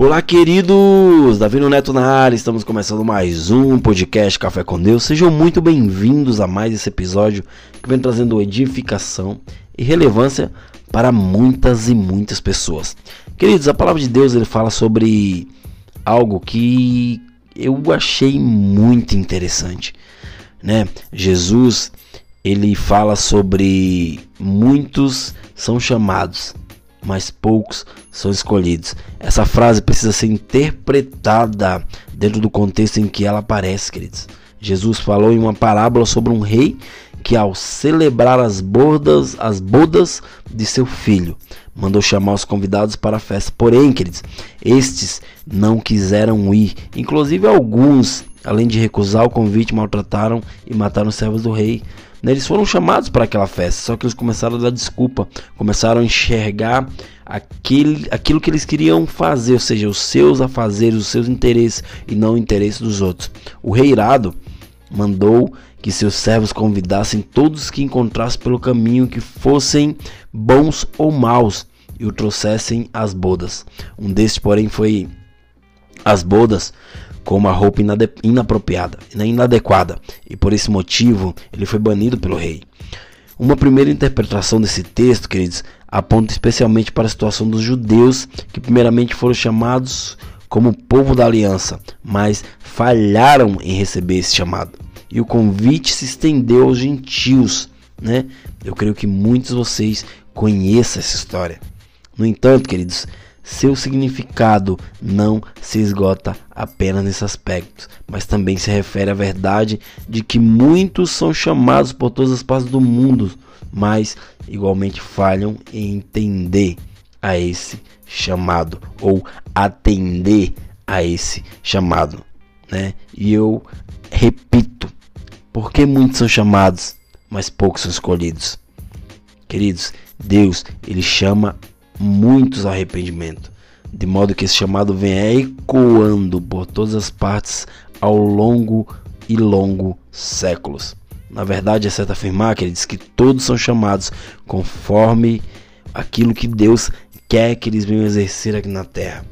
Olá, 0.00 0.22
queridos! 0.22 1.40
Davi 1.40 1.58
Neto 1.58 1.92
na 1.92 2.06
área, 2.06 2.36
estamos 2.36 2.62
começando 2.62 3.04
mais 3.04 3.50
um 3.50 3.80
podcast 3.80 4.38
Café 4.38 4.62
com 4.62 4.80
Deus. 4.80 5.02
Sejam 5.02 5.28
muito 5.28 5.60
bem-vindos 5.60 6.40
a 6.40 6.46
mais 6.46 6.72
esse 6.72 6.88
episódio 6.88 7.42
que 7.82 7.88
vem 7.88 7.98
trazendo 7.98 8.40
edificação 8.40 9.40
e 9.76 9.82
relevância 9.82 10.52
para 10.92 11.10
muitas 11.10 11.88
e 11.88 11.96
muitas 11.96 12.40
pessoas. 12.40 12.96
Queridos, 13.36 13.66
a 13.66 13.74
palavra 13.74 14.00
de 14.00 14.08
Deus 14.08 14.36
ele 14.36 14.44
fala 14.44 14.70
sobre 14.70 15.48
algo 16.06 16.38
que 16.38 17.20
eu 17.56 17.82
achei 17.92 18.38
muito 18.38 19.16
interessante, 19.16 19.92
né? 20.62 20.86
Jesus 21.12 21.90
ele 22.44 22.72
fala 22.76 23.16
sobre 23.16 24.20
muitos 24.38 25.34
são 25.56 25.80
chamados, 25.80 26.54
mas 27.04 27.30
poucos 27.30 27.86
são 28.10 28.30
escolhidos. 28.30 28.94
Essa 29.18 29.44
frase 29.44 29.80
precisa 29.80 30.12
ser 30.12 30.26
interpretada 30.26 31.84
dentro 32.12 32.40
do 32.40 32.50
contexto 32.50 32.98
em 32.98 33.06
que 33.06 33.24
ela 33.24 33.38
aparece, 33.38 33.90
queridos. 33.90 34.26
Jesus 34.60 34.98
falou 34.98 35.32
em 35.32 35.38
uma 35.38 35.54
parábola 35.54 36.04
sobre 36.04 36.32
um 36.32 36.40
rei 36.40 36.76
que 37.22 37.36
ao 37.36 37.54
celebrar 37.54 38.40
as 38.40 38.60
bodas, 38.60 39.36
as 39.38 39.60
bodas 39.60 40.22
de 40.50 40.64
seu 40.64 40.86
filho, 40.86 41.36
mandou 41.74 42.00
chamar 42.00 42.34
os 42.34 42.44
convidados 42.44 42.96
para 42.96 43.18
a 43.18 43.20
festa. 43.20 43.52
Porém, 43.56 43.92
queridos, 43.92 44.22
estes 44.64 45.20
não 45.46 45.78
quiseram 45.78 46.52
ir. 46.54 46.74
Inclusive 46.96 47.46
alguns, 47.46 48.24
além 48.44 48.66
de 48.66 48.78
recusar 48.78 49.24
o 49.24 49.30
convite, 49.30 49.74
maltrataram 49.74 50.40
e 50.66 50.74
mataram 50.74 51.08
os 51.08 51.14
servos 51.14 51.42
do 51.42 51.52
rei. 51.52 51.82
Né, 52.22 52.32
eles 52.32 52.46
foram 52.46 52.66
chamados 52.66 53.08
para 53.08 53.24
aquela 53.24 53.46
festa, 53.46 53.80
só 53.80 53.96
que 53.96 54.04
eles 54.04 54.14
começaram 54.14 54.56
a 54.56 54.60
dar 54.60 54.70
desculpa, 54.70 55.28
começaram 55.56 56.00
a 56.00 56.04
enxergar 56.04 56.88
aquele, 57.24 58.08
aquilo 58.10 58.40
que 58.40 58.50
eles 58.50 58.64
queriam 58.64 59.06
fazer, 59.06 59.52
ou 59.52 59.60
seja, 59.60 59.88
os 59.88 59.98
seus 59.98 60.40
afazeres, 60.40 60.98
os 60.98 61.06
seus 61.06 61.28
interesses 61.28 61.82
e 62.08 62.14
não 62.14 62.34
o 62.34 62.38
interesse 62.38 62.82
dos 62.82 63.00
outros. 63.00 63.30
O 63.62 63.70
rei 63.70 63.90
irado 63.90 64.34
mandou 64.90 65.52
que 65.80 65.92
seus 65.92 66.14
servos 66.14 66.52
convidassem 66.52 67.22
todos 67.22 67.70
que 67.70 67.82
encontrassem 67.82 68.40
pelo 68.40 68.58
caminho 68.58 69.06
que 69.06 69.20
fossem 69.20 69.96
bons 70.32 70.86
ou 70.96 71.12
maus 71.12 71.66
e 72.00 72.06
o 72.06 72.12
trouxessem 72.12 72.88
às 72.92 73.14
bodas. 73.14 73.64
Um 73.98 74.12
destes, 74.12 74.38
porém, 74.38 74.68
foi 74.68 75.08
às 76.04 76.22
bodas 76.22 76.72
com 77.28 77.36
uma 77.36 77.52
roupa 77.52 77.82
inapropriada, 78.22 78.98
inadequada, 79.14 79.98
e 80.26 80.34
por 80.34 80.54
esse 80.54 80.70
motivo 80.70 81.34
ele 81.52 81.66
foi 81.66 81.78
banido 81.78 82.16
pelo 82.16 82.38
rei. 82.38 82.62
Uma 83.38 83.54
primeira 83.54 83.90
interpretação 83.90 84.58
desse 84.58 84.82
texto, 84.82 85.28
queridos, 85.28 85.62
aponta 85.86 86.32
especialmente 86.32 86.90
para 86.90 87.04
a 87.04 87.08
situação 87.10 87.46
dos 87.46 87.60
judeus, 87.60 88.26
que 88.50 88.58
primeiramente 88.58 89.14
foram 89.14 89.34
chamados 89.34 90.16
como 90.48 90.72
povo 90.72 91.14
da 91.14 91.26
aliança, 91.26 91.78
mas 92.02 92.42
falharam 92.60 93.58
em 93.60 93.74
receber 93.74 94.16
esse 94.16 94.34
chamado. 94.34 94.78
E 95.10 95.20
o 95.20 95.26
convite 95.26 95.92
se 95.92 96.06
estendeu 96.06 96.64
aos 96.64 96.78
gentios, 96.78 97.68
né? 98.00 98.24
Eu 98.64 98.74
creio 98.74 98.94
que 98.94 99.06
muitos 99.06 99.50
de 99.50 99.56
vocês 99.56 100.02
conheçam 100.32 101.00
essa 101.00 101.16
história. 101.16 101.60
No 102.16 102.24
entanto, 102.24 102.66
queridos, 102.66 103.06
seu 103.48 103.74
significado 103.74 104.78
não 105.00 105.42
se 105.60 105.78
esgota 105.78 106.36
apenas 106.50 107.02
nesse 107.02 107.24
aspecto, 107.24 107.88
mas 108.06 108.26
também 108.26 108.58
se 108.58 108.70
refere 108.70 109.10
à 109.10 109.14
verdade 109.14 109.80
de 110.06 110.22
que 110.22 110.38
muitos 110.38 111.10
são 111.10 111.32
chamados 111.32 111.90
por 111.90 112.10
todas 112.10 112.30
as 112.30 112.42
partes 112.42 112.70
do 112.70 112.78
mundo, 112.78 113.32
mas 113.72 114.18
igualmente 114.46 115.00
falham 115.00 115.56
em 115.72 115.94
entender 115.94 116.76
a 117.22 117.38
esse 117.38 117.80
chamado 118.06 118.78
ou 119.00 119.24
atender 119.54 120.52
a 120.86 121.02
esse 121.02 121.42
chamado, 121.62 122.22
né? 122.70 122.92
E 123.16 123.32
eu 123.32 123.64
repito, 124.10 124.92
porque 125.50 125.86
muitos 125.86 126.18
são 126.18 126.28
chamados, 126.28 126.96
mas 127.30 127.48
poucos 127.48 127.80
são 127.80 127.90
escolhidos. 127.90 128.58
Queridos, 129.48 129.94
Deus, 130.22 130.66
ele 130.86 131.02
chama 131.02 131.56
muitos 131.98 132.66
arrependimento, 132.66 133.50
de 133.92 134.06
modo 134.06 134.34
que 134.34 134.44
esse 134.44 134.54
chamado 134.54 134.94
venha 134.94 135.32
ecoando 135.32 136.40
por 136.40 136.66
todas 136.66 136.94
as 136.94 137.10
partes 137.10 137.66
ao 138.00 138.16
longo 138.16 138.86
e 139.28 139.36
longo 139.36 139.98
séculos. 140.10 140.96
Na 141.30 141.44
verdade, 141.44 141.86
é 141.86 141.90
certo 141.90 142.12
afirmar 142.12 142.54
que 142.54 142.64
ele 142.64 142.72
diz 142.72 142.84
que 142.84 142.96
todos 142.96 143.44
são 143.44 143.56
chamados 143.56 144.10
conforme 144.46 145.42
aquilo 145.92 146.34
que 146.34 146.48
Deus 146.48 146.90
quer 147.28 147.54
que 147.56 147.68
eles 147.68 147.84
venham 147.84 148.06
exercer 148.06 148.56
aqui 148.56 148.68
na 148.68 148.84
terra. 148.84 149.24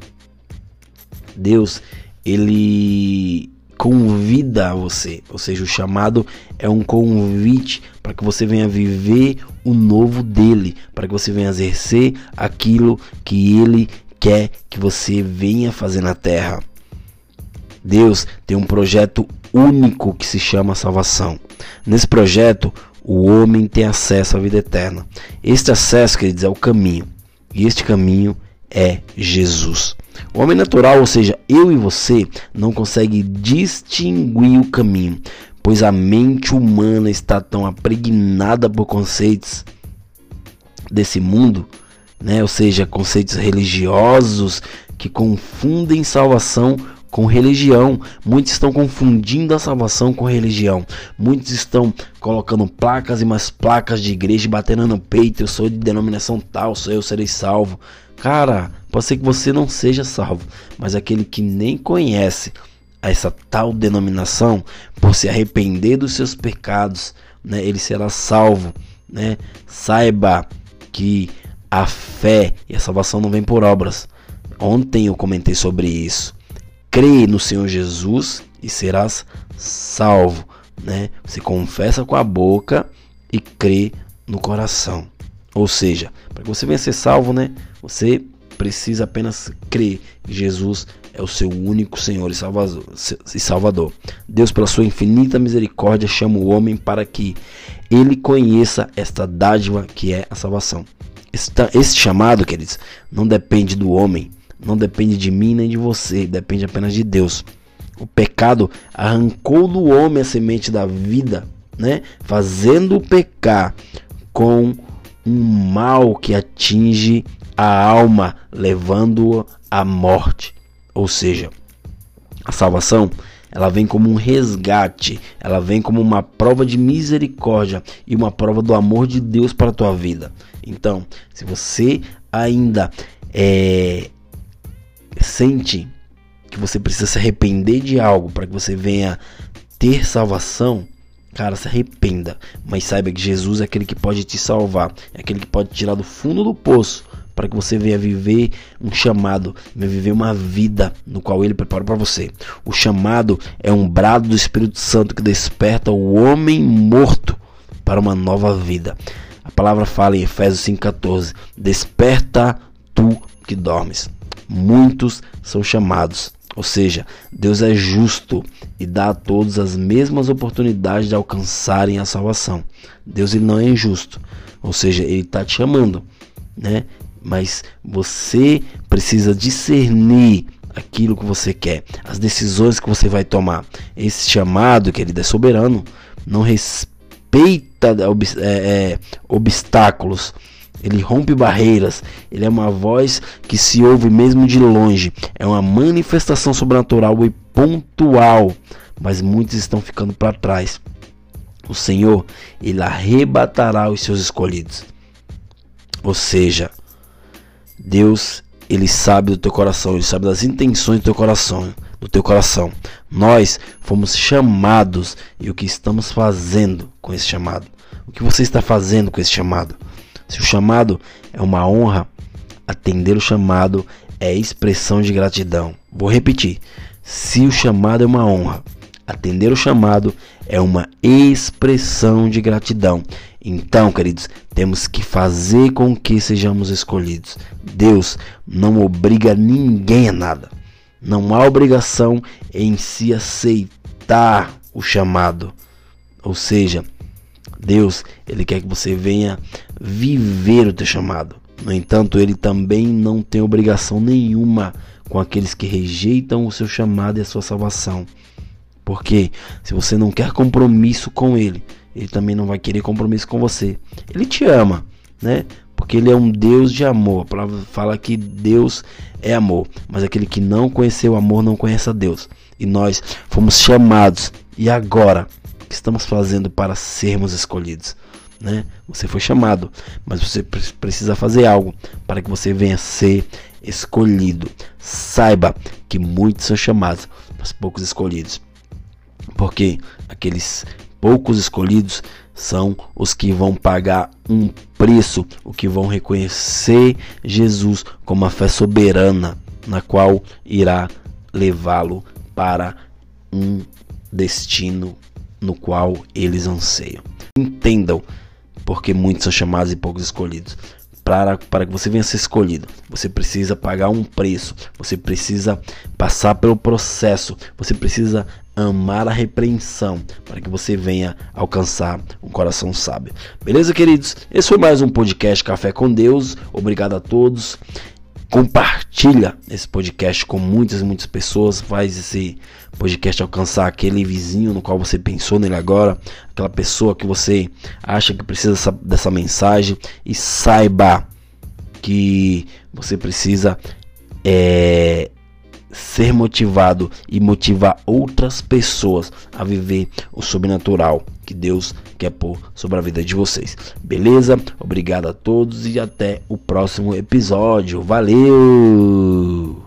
Deus, 1.35 1.81
ele 2.23 3.51
convida 3.77 4.71
a 4.71 4.75
você, 4.75 5.21
ou 5.29 5.37
seja, 5.37 5.63
o 5.63 5.67
chamado 5.67 6.25
é 6.57 6.67
um 6.67 6.81
convite 6.81 7.81
para 8.01 8.13
que 8.13 8.23
você 8.23 8.45
venha 8.45 8.67
viver 8.67 9.37
o 9.63 9.73
novo 9.73 10.23
dele, 10.23 10.75
para 10.95 11.07
que 11.07 11.13
você 11.13 11.31
venha 11.31 11.49
exercer 11.49 12.13
aquilo 12.35 12.99
que 13.23 13.59
ele 13.59 13.87
quer 14.19 14.49
que 14.69 14.79
você 14.79 15.21
venha 15.21 15.71
fazer 15.71 16.01
na 16.01 16.15
terra. 16.15 16.61
Deus 17.83 18.27
tem 18.45 18.57
um 18.57 18.65
projeto 18.65 19.27
único 19.53 20.13
que 20.13 20.25
se 20.25 20.39
chama 20.39 20.75
salvação. 20.75 21.39
Nesse 21.85 22.07
projeto, 22.07 22.73
o 23.03 23.25
homem 23.27 23.67
tem 23.67 23.85
acesso 23.85 24.35
à 24.35 24.39
vida 24.39 24.57
eterna. 24.57 25.05
Este 25.41 25.71
acesso, 25.71 26.17
quer 26.17 26.31
dizer, 26.33 26.47
é 26.47 26.49
o 26.49 26.55
caminho. 26.55 27.07
E 27.53 27.65
este 27.65 27.83
caminho 27.83 28.35
é 28.69 28.99
Jesus. 29.15 29.95
O 30.33 30.41
homem 30.41 30.55
natural, 30.55 30.99
ou 30.99 31.05
seja, 31.05 31.37
eu 31.47 31.71
e 31.71 31.75
você, 31.75 32.25
não 32.53 32.71
consegue 32.71 33.21
distinguir 33.23 34.59
o 34.59 34.69
caminho, 34.69 35.19
pois 35.61 35.83
a 35.83 35.91
mente 35.91 36.53
humana 36.53 37.09
está 37.09 37.41
tão 37.41 37.65
apregnada 37.65 38.69
por 38.69 38.85
conceitos 38.85 39.65
desse 40.91 41.19
mundo, 41.19 41.67
né? 42.21 42.41
Ou 42.41 42.47
seja, 42.47 42.85
conceitos 42.85 43.35
religiosos 43.35 44.61
que 44.97 45.09
confundem 45.09 46.03
salvação 46.03 46.77
com 47.17 47.25
religião. 47.25 47.99
Muitos 48.23 48.51
estão 48.51 48.71
confundindo 48.71 49.55
a 49.55 49.57
salvação 49.57 50.13
com 50.13 50.25
religião. 50.25 50.85
Muitos 51.17 51.49
estão 51.49 51.91
colocando 52.19 52.67
placas 52.67 53.23
e 53.23 53.25
mais 53.25 53.49
placas 53.49 54.03
de 54.03 54.11
igreja 54.11 54.47
batendo 54.47 54.85
no 54.85 54.99
peito. 54.99 55.41
Eu 55.41 55.47
sou 55.47 55.67
de 55.67 55.79
denominação 55.79 56.39
tal, 56.39 56.75
sou 56.75 56.93
eu 56.93 57.01
serei 57.01 57.25
salvo. 57.25 57.79
Cara, 58.17 58.69
pode 58.91 59.05
ser 59.05 59.17
que 59.17 59.25
você 59.25 59.51
não 59.51 59.67
seja 59.67 60.03
salvo, 60.03 60.45
mas 60.77 60.93
aquele 60.93 61.25
que 61.25 61.41
nem 61.41 61.75
conhece 61.75 62.53
essa 63.01 63.33
tal 63.49 63.73
denominação, 63.73 64.63
por 65.01 65.15
se 65.15 65.27
arrepender 65.27 65.97
dos 65.97 66.13
seus 66.13 66.35
pecados, 66.35 67.15
né, 67.43 67.65
ele 67.65 67.79
será 67.79 68.09
salvo, 68.09 68.71
né? 69.11 69.37
Saiba 69.65 70.47
que 70.91 71.31
a 71.71 71.87
fé 71.87 72.53
e 72.69 72.75
a 72.75 72.79
salvação 72.79 73.19
não 73.19 73.31
vem 73.31 73.41
por 73.41 73.63
obras. 73.63 74.07
Ontem 74.59 75.07
eu 75.07 75.15
comentei 75.15 75.55
sobre 75.55 75.87
isso. 75.87 76.36
Crê 76.89 77.27
no 77.27 77.39
Senhor 77.39 77.67
Jesus 77.67 78.43
e 78.61 78.69
serás 78.69 79.25
salvo, 79.57 80.47
né? 80.81 81.09
Você 81.25 81.39
confessa 81.39 82.03
com 82.05 82.15
a 82.15 82.23
boca 82.23 82.89
e 83.31 83.39
crê 83.39 83.91
no 84.25 84.39
coração. 84.39 85.07
Ou 85.53 85.67
seja, 85.67 86.11
para 86.33 86.43
que 86.43 86.49
você 86.49 86.65
venha 86.65 86.77
ser 86.77 86.93
salvo, 86.93 87.33
né? 87.33 87.51
Você 87.81 88.23
precisa 88.57 89.03
apenas 89.03 89.51
crer 89.69 89.99
que 90.23 90.33
Jesus 90.33 90.87
é 91.13 91.21
o 91.21 91.27
seu 91.27 91.49
único 91.49 91.99
Senhor 91.99 92.29
e 92.31 93.39
Salvador. 93.39 93.93
Deus, 94.27 94.51
pela 94.51 94.67
sua 94.67 94.83
infinita 94.85 95.39
misericórdia, 95.39 96.07
chama 96.07 96.37
o 96.39 96.47
homem 96.47 96.77
para 96.77 97.05
que 97.05 97.35
ele 97.89 98.15
conheça 98.15 98.89
esta 98.95 99.25
dádiva 99.25 99.85
que 99.95 100.13
é 100.13 100.25
a 100.29 100.35
salvação. 100.35 100.85
Esse 101.73 101.95
chamado, 101.95 102.45
queridos, 102.45 102.79
não 103.11 103.27
depende 103.27 103.75
do 103.75 103.91
homem, 103.91 104.31
não 104.63 104.75
depende 104.75 105.17
de 105.17 105.31
mim 105.31 105.55
nem 105.55 105.69
de 105.69 105.77
você, 105.77 106.25
depende 106.25 106.65
apenas 106.65 106.93
de 106.93 107.03
Deus. 107.03 107.43
O 107.99 108.05
pecado 108.05 108.69
arrancou 108.93 109.67
do 109.67 109.85
homem 109.85 110.21
a 110.21 110.25
semente 110.25 110.69
da 110.71 110.85
vida, 110.85 111.47
né? 111.77 112.01
Fazendo-o 112.21 113.01
pecar 113.01 113.73
com 114.31 114.75
um 115.25 115.43
mal 115.71 116.15
que 116.15 116.33
atinge 116.35 117.25
a 117.55 117.83
alma, 117.83 118.35
levando-o 118.51 119.45
à 119.69 119.83
morte. 119.83 120.53
Ou 120.93 121.07
seja, 121.07 121.49
a 122.45 122.51
salvação 122.51 123.09
ela 123.51 123.69
vem 123.69 123.87
como 123.87 124.09
um 124.09 124.15
resgate, 124.15 125.19
ela 125.39 125.59
vem 125.59 125.81
como 125.81 126.01
uma 126.01 126.21
prova 126.21 126.65
de 126.65 126.77
misericórdia 126.77 127.81
e 128.05 128.15
uma 128.15 128.31
prova 128.31 128.61
do 128.61 128.73
amor 128.73 129.07
de 129.07 129.19
Deus 129.19 129.53
para 129.53 129.69
a 129.69 129.73
tua 129.73 129.95
vida. 129.95 130.31
Então, 130.65 131.05
se 131.33 131.45
você 131.45 132.01
ainda 132.31 132.91
é, 133.33 134.09
sente 135.23 135.87
que 136.49 136.59
você 136.59 136.79
precisa 136.79 137.05
se 137.05 137.17
arrepender 137.17 137.81
de 137.81 137.99
algo 137.99 138.31
para 138.31 138.47
que 138.47 138.53
você 138.53 138.75
venha 138.75 139.19
ter 139.77 140.05
salvação, 140.05 140.87
Cara, 141.37 141.55
se 141.55 141.67
arrependa, 141.67 142.35
mas 142.65 142.83
saiba 142.83 143.11
que 143.11 143.21
Jesus 143.21 143.61
é 143.61 143.65
aquele 143.65 143.85
que 143.85 143.93
pode 143.93 144.23
te 144.23 144.39
salvar, 144.39 144.91
é 145.13 145.19
aquele 145.19 145.39
que 145.39 145.45
pode 145.45 145.69
tirar 145.69 145.93
do 145.93 146.01
fundo 146.01 146.43
do 146.43 146.51
poço 146.51 147.05
para 147.35 147.47
que 147.47 147.55
você 147.55 147.77
venha 147.77 147.95
viver 147.95 148.49
um 148.81 148.91
chamado, 148.91 149.55
venha 149.75 149.91
viver 149.91 150.11
uma 150.11 150.33
vida 150.33 150.91
no 151.05 151.21
qual 151.21 151.45
ele 151.45 151.53
preparou 151.53 151.85
para 151.85 151.93
você. 151.93 152.31
O 152.65 152.71
chamado 152.71 153.39
é 153.61 153.71
um 153.71 153.87
brado 153.87 154.27
do 154.27 154.35
Espírito 154.35 154.79
Santo 154.79 155.13
que 155.13 155.21
desperta 155.21 155.91
o 155.91 156.15
homem 156.15 156.59
morto 156.59 157.37
para 157.85 157.99
uma 157.99 158.15
nova 158.15 158.57
vida. 158.57 158.97
A 159.43 159.51
palavra 159.51 159.85
fala 159.85 160.17
em 160.17 160.23
Efésios 160.23 160.61
5,14: 160.61 161.35
Desperta 161.55 162.57
tu 162.95 163.15
que 163.45 163.55
dormes. 163.55 164.09
Muitos 164.47 165.21
são 165.43 165.61
chamados, 165.61 166.31
ou 166.55 166.63
seja, 166.63 167.05
Deus 167.31 167.61
é 167.61 167.75
justo 167.75 168.43
e 168.79 168.85
dá 168.85 169.09
a 169.09 169.13
todos 169.13 169.59
as 169.59 169.75
mesmas 169.75 170.29
oportunidades 170.29 171.09
de 171.09 171.15
alcançarem 171.15 171.99
a 171.99 172.05
salvação. 172.05 172.63
Deus 173.05 173.33
ele 173.33 173.45
não 173.45 173.59
é 173.59 173.63
injusto, 173.63 174.19
ou 174.61 174.73
seja, 174.73 175.03
ele 175.03 175.21
está 175.21 175.43
te 175.43 175.53
chamando, 175.55 176.03
né? 176.57 176.85
Mas 177.21 177.63
você 177.83 178.61
precisa 178.89 179.35
discernir 179.35 180.47
aquilo 180.75 181.17
que 181.17 181.25
você 181.25 181.53
quer, 181.53 181.83
as 182.03 182.17
decisões 182.17 182.79
que 182.79 182.87
você 182.87 183.09
vai 183.09 183.23
tomar. 183.23 183.65
Esse 183.95 184.29
chamado, 184.29 184.93
querido, 184.93 185.19
é 185.19 185.23
soberano, 185.23 185.83
não 186.25 186.41
respeita 186.41 187.95
é, 188.39 188.93
é, 188.93 188.99
obstáculos 189.27 190.33
ele 190.83 191.01
rompe 191.01 191.33
barreiras, 191.33 192.03
ele 192.31 192.45
é 192.45 192.49
uma 192.49 192.69
voz 192.69 193.21
que 193.43 193.57
se 193.57 193.83
ouve 193.83 194.09
mesmo 194.09 194.45
de 194.45 194.59
longe, 194.59 195.11
é 195.35 195.45
uma 195.45 195.61
manifestação 195.61 196.53
sobrenatural 196.53 197.25
e 197.25 197.29
pontual, 197.53 198.53
mas 198.99 199.21
muitos 199.21 199.55
estão 199.55 199.81
ficando 199.81 200.13
para 200.13 200.33
trás. 200.33 200.79
O 201.67 201.73
Senhor, 201.73 202.25
ele 202.61 202.81
arrebatará 202.81 203.89
os 203.89 204.01
seus 204.01 204.19
escolhidos. 204.19 204.85
Ou 206.03 206.13
seja, 206.13 206.71
Deus, 207.77 208.43
ele 208.69 208.87
sabe 208.87 209.31
do 209.31 209.37
teu 209.37 209.51
coração, 209.51 209.93
ele 209.93 210.03
sabe 210.03 210.25
das 210.25 210.43
intenções 210.43 210.99
do 210.99 211.03
teu 211.03 211.15
coração, 211.15 211.73
do 211.99 212.07
teu 212.07 212.23
coração. 212.23 212.71
Nós 213.09 213.59
fomos 213.81 214.15
chamados 214.15 215.17
e 215.39 215.49
o 215.49 215.53
que 215.53 215.65
estamos 215.65 216.11
fazendo 216.11 216.91
com 217.01 217.13
esse 217.13 217.25
chamado? 217.25 217.67
O 218.07 218.11
que 218.11 218.23
você 218.23 218.43
está 218.43 218.61
fazendo 218.61 219.11
com 219.11 219.19
esse 219.19 219.31
chamado? 219.31 219.75
Se 220.27 220.39
o 220.39 220.43
chamado 220.43 220.99
é 221.31 221.41
uma 221.41 221.67
honra, 221.67 222.07
atender 222.67 223.15
o 223.15 223.21
chamado 223.21 223.85
é 224.19 224.33
expressão 224.33 225.01
de 225.01 225.13
gratidão. 225.13 225.73
Vou 225.91 226.11
repetir. 226.11 226.59
Se 227.01 227.45
o 227.45 227.51
chamado 227.51 228.03
é 228.03 228.07
uma 228.07 228.25
honra, 228.25 228.63
atender 229.05 229.51
o 229.51 229.55
chamado 229.55 230.13
é 230.47 230.59
uma 230.59 230.87
expressão 231.01 232.29
de 232.29 232.41
gratidão. 232.41 233.03
Então, 233.43 233.91
queridos, 233.91 234.27
temos 234.53 234.87
que 234.87 235.01
fazer 235.01 235.71
com 235.71 235.95
que 235.95 236.19
sejamos 236.19 236.69
escolhidos. 236.69 237.37
Deus 237.63 238.17
não 238.45 238.81
obriga 238.81 239.33
ninguém 239.33 240.09
a 240.09 240.11
nada. 240.11 240.49
Não 241.01 241.33
há 241.33 241.45
obrigação 241.45 242.21
em 242.53 242.75
se 242.75 243.13
aceitar 243.13 244.51
o 244.73 244.81
chamado. 244.81 245.53
Ou 246.21 246.35
seja, 246.35 246.83
Deus, 247.59 248.03
ele 248.27 248.45
quer 248.45 248.61
que 248.61 248.67
você 248.67 248.95
venha 248.95 249.37
viver 249.79 250.67
o 250.67 250.73
teu 250.73 250.85
chamado. 250.85 251.35
No 251.63 251.71
entanto, 251.71 252.19
ele 252.19 252.35
também 252.35 252.85
não 252.87 253.21
tem 253.21 253.41
obrigação 253.41 253.99
nenhuma 253.99 254.73
com 255.09 255.19
aqueles 255.19 255.53
que 255.53 255.65
rejeitam 255.65 256.45
o 256.45 256.51
seu 256.51 256.67
chamado 256.67 257.17
e 257.17 257.21
a 257.21 257.25
sua 257.25 257.41
salvação. 257.41 258.05
Porque 258.85 259.31
se 259.63 259.73
você 259.73 259.97
não 259.97 260.11
quer 260.11 260.31
compromisso 260.31 261.11
com 261.11 261.37
ele, 261.37 261.63
ele 261.95 262.07
também 262.07 262.35
não 262.35 262.45
vai 262.45 262.59
querer 262.59 262.81
compromisso 262.81 263.27
com 263.27 263.39
você. 263.39 263.77
Ele 264.13 264.25
te 264.25 264.45
ama, 264.45 264.85
né? 265.21 265.45
Porque 265.75 265.97
ele 265.97 266.11
é 266.11 266.15
um 266.15 266.31
Deus 266.31 266.71
de 266.71 266.85
amor. 266.85 267.23
A 267.23 267.25
palavra 267.25 267.59
fala 267.71 267.97
que 267.97 268.15
Deus 268.15 268.83
é 269.21 269.33
amor, 269.33 269.67
mas 269.87 270.03
aquele 270.03 270.25
que 270.25 270.39
não 270.39 270.69
conheceu 270.69 271.13
o 271.13 271.15
amor 271.15 271.43
não 271.43 271.55
conhece 271.55 271.89
a 271.89 271.93
Deus. 271.93 272.29
E 272.59 272.65
nós 272.65 273.01
fomos 273.29 273.59
chamados. 273.59 274.31
E 274.57 274.69
agora 274.69 275.27
que 275.67 275.75
estamos 275.75 276.05
fazendo 276.05 276.49
para 276.49 276.75
sermos 276.75 277.33
escolhidos? 277.33 277.95
Né? 278.39 278.65
Você 278.87 279.07
foi 279.07 279.19
chamado, 279.19 279.71
mas 280.05 280.21
você 280.21 280.43
precisa 280.43 281.15
fazer 281.15 281.45
algo 281.45 281.73
para 282.05 282.21
que 282.21 282.29
você 282.29 282.53
venha 282.53 282.77
ser 282.77 283.27
escolhido. 283.61 284.49
Saiba 284.77 285.55
que 285.89 285.97
muitos 285.97 286.45
são 286.45 286.55
chamados, 286.55 287.07
mas 287.37 287.51
poucos 287.51 287.83
escolhidos. 287.83 288.39
Porque 289.35 289.79
aqueles 290.07 290.65
poucos 291.01 291.37
escolhidos 291.37 292.03
são 292.33 292.77
os 292.95 293.13
que 293.13 293.31
vão 293.31 293.55
pagar 293.55 294.11
um 294.29 294.49
preço, 294.77 295.25
o 295.43 295.51
que 295.51 295.67
vão 295.67 295.87
reconhecer 295.87 296.95
Jesus 297.23 297.83
como 298.05 298.25
a 298.25 298.29
fé 298.29 298.47
soberana, 298.47 299.37
na 299.65 299.81
qual 299.81 300.23
irá 300.45 300.87
levá-lo 301.33 302.05
para 302.35 302.75
um 303.33 303.61
destino 304.11 304.95
no 305.39 305.55
qual 305.55 305.95
eles 306.13 306.47
anseiam. 306.47 307.03
Entendam, 307.37 308.01
porque 308.65 308.93
muitos 308.93 309.23
são 309.23 309.31
chamados 309.31 309.71
e 309.71 309.75
poucos 309.75 310.03
escolhidos. 310.03 310.57
Para, 311.03 311.37
para 311.37 311.65
que 311.65 311.71
você 311.71 311.89
venha 311.89 312.03
ser 312.03 312.17
escolhido, 312.17 312.67
você 312.89 313.07
precisa 313.07 313.55
pagar 313.55 313.87
um 313.87 314.03
preço, 314.03 314.53
você 314.77 314.97
precisa 314.97 315.57
passar 315.97 316.35
pelo 316.35 316.57
processo, 316.57 317.37
você 317.57 317.73
precisa 317.73 318.27
amar 318.53 319.07
a 319.07 319.11
repreensão 319.11 320.01
para 320.25 320.41
que 320.41 320.49
você 320.49 320.75
venha 320.75 321.15
alcançar 321.33 322.01
um 322.21 322.27
coração 322.27 322.73
sábio. 322.73 323.13
Beleza, 323.41 323.73
queridos? 323.73 324.17
Esse 324.29 324.49
foi 324.49 324.57
mais 324.57 324.81
um 324.81 324.89
podcast 324.89 325.43
Café 325.43 325.71
com 325.71 325.93
Deus. 325.93 326.35
Obrigado 326.51 326.93
a 326.93 326.99
todos 326.99 327.57
compartilha 328.29 329.37
esse 329.49 329.67
podcast 329.67 330.25
com 330.25 330.37
muitas 330.37 330.81
muitas 330.81 331.05
pessoas, 331.05 331.61
faz 331.61 331.97
esse 331.97 332.37
podcast 332.77 333.21
alcançar 333.21 333.67
aquele 333.67 334.03
vizinho 334.03 334.53
no 334.53 334.61
qual 334.61 334.77
você 334.77 334.99
pensou 334.99 335.39
nele 335.39 335.55
agora, 335.55 335.97
aquela 336.29 336.49
pessoa 336.49 336.95
que 336.95 337.07
você 337.07 337.49
acha 337.81 338.13
que 338.13 338.23
precisa 338.23 338.51
dessa, 338.53 338.71
dessa 338.71 339.11
mensagem 339.11 339.77
e 340.05 340.13
saiba 340.13 341.07
que 341.81 342.47
você 342.73 342.97
precisa 342.97 343.57
é, 344.23 345.09
ser 345.77 346.13
motivado 346.13 346.89
e 347.07 347.19
motivar 347.19 347.77
outras 347.85 348.41
pessoas 348.41 349.11
a 349.37 349.43
viver 349.43 349.87
o 350.11 350.21
sobrenatural 350.21 351.05
que 351.25 351.33
Deus 351.33 351.75
quer 351.97 352.11
pôr 352.11 352.37
sobre 352.55 352.77
a 352.77 352.81
vida 352.81 353.03
de 353.03 353.13
vocês. 353.13 353.55
Beleza? 353.83 354.39
Obrigado 354.59 355.07
a 355.07 355.13
todos 355.13 355.67
e 355.67 355.79
até 355.79 356.21
o 356.27 356.37
próximo 356.37 356.95
episódio. 356.95 357.81
Valeu! 357.81 359.66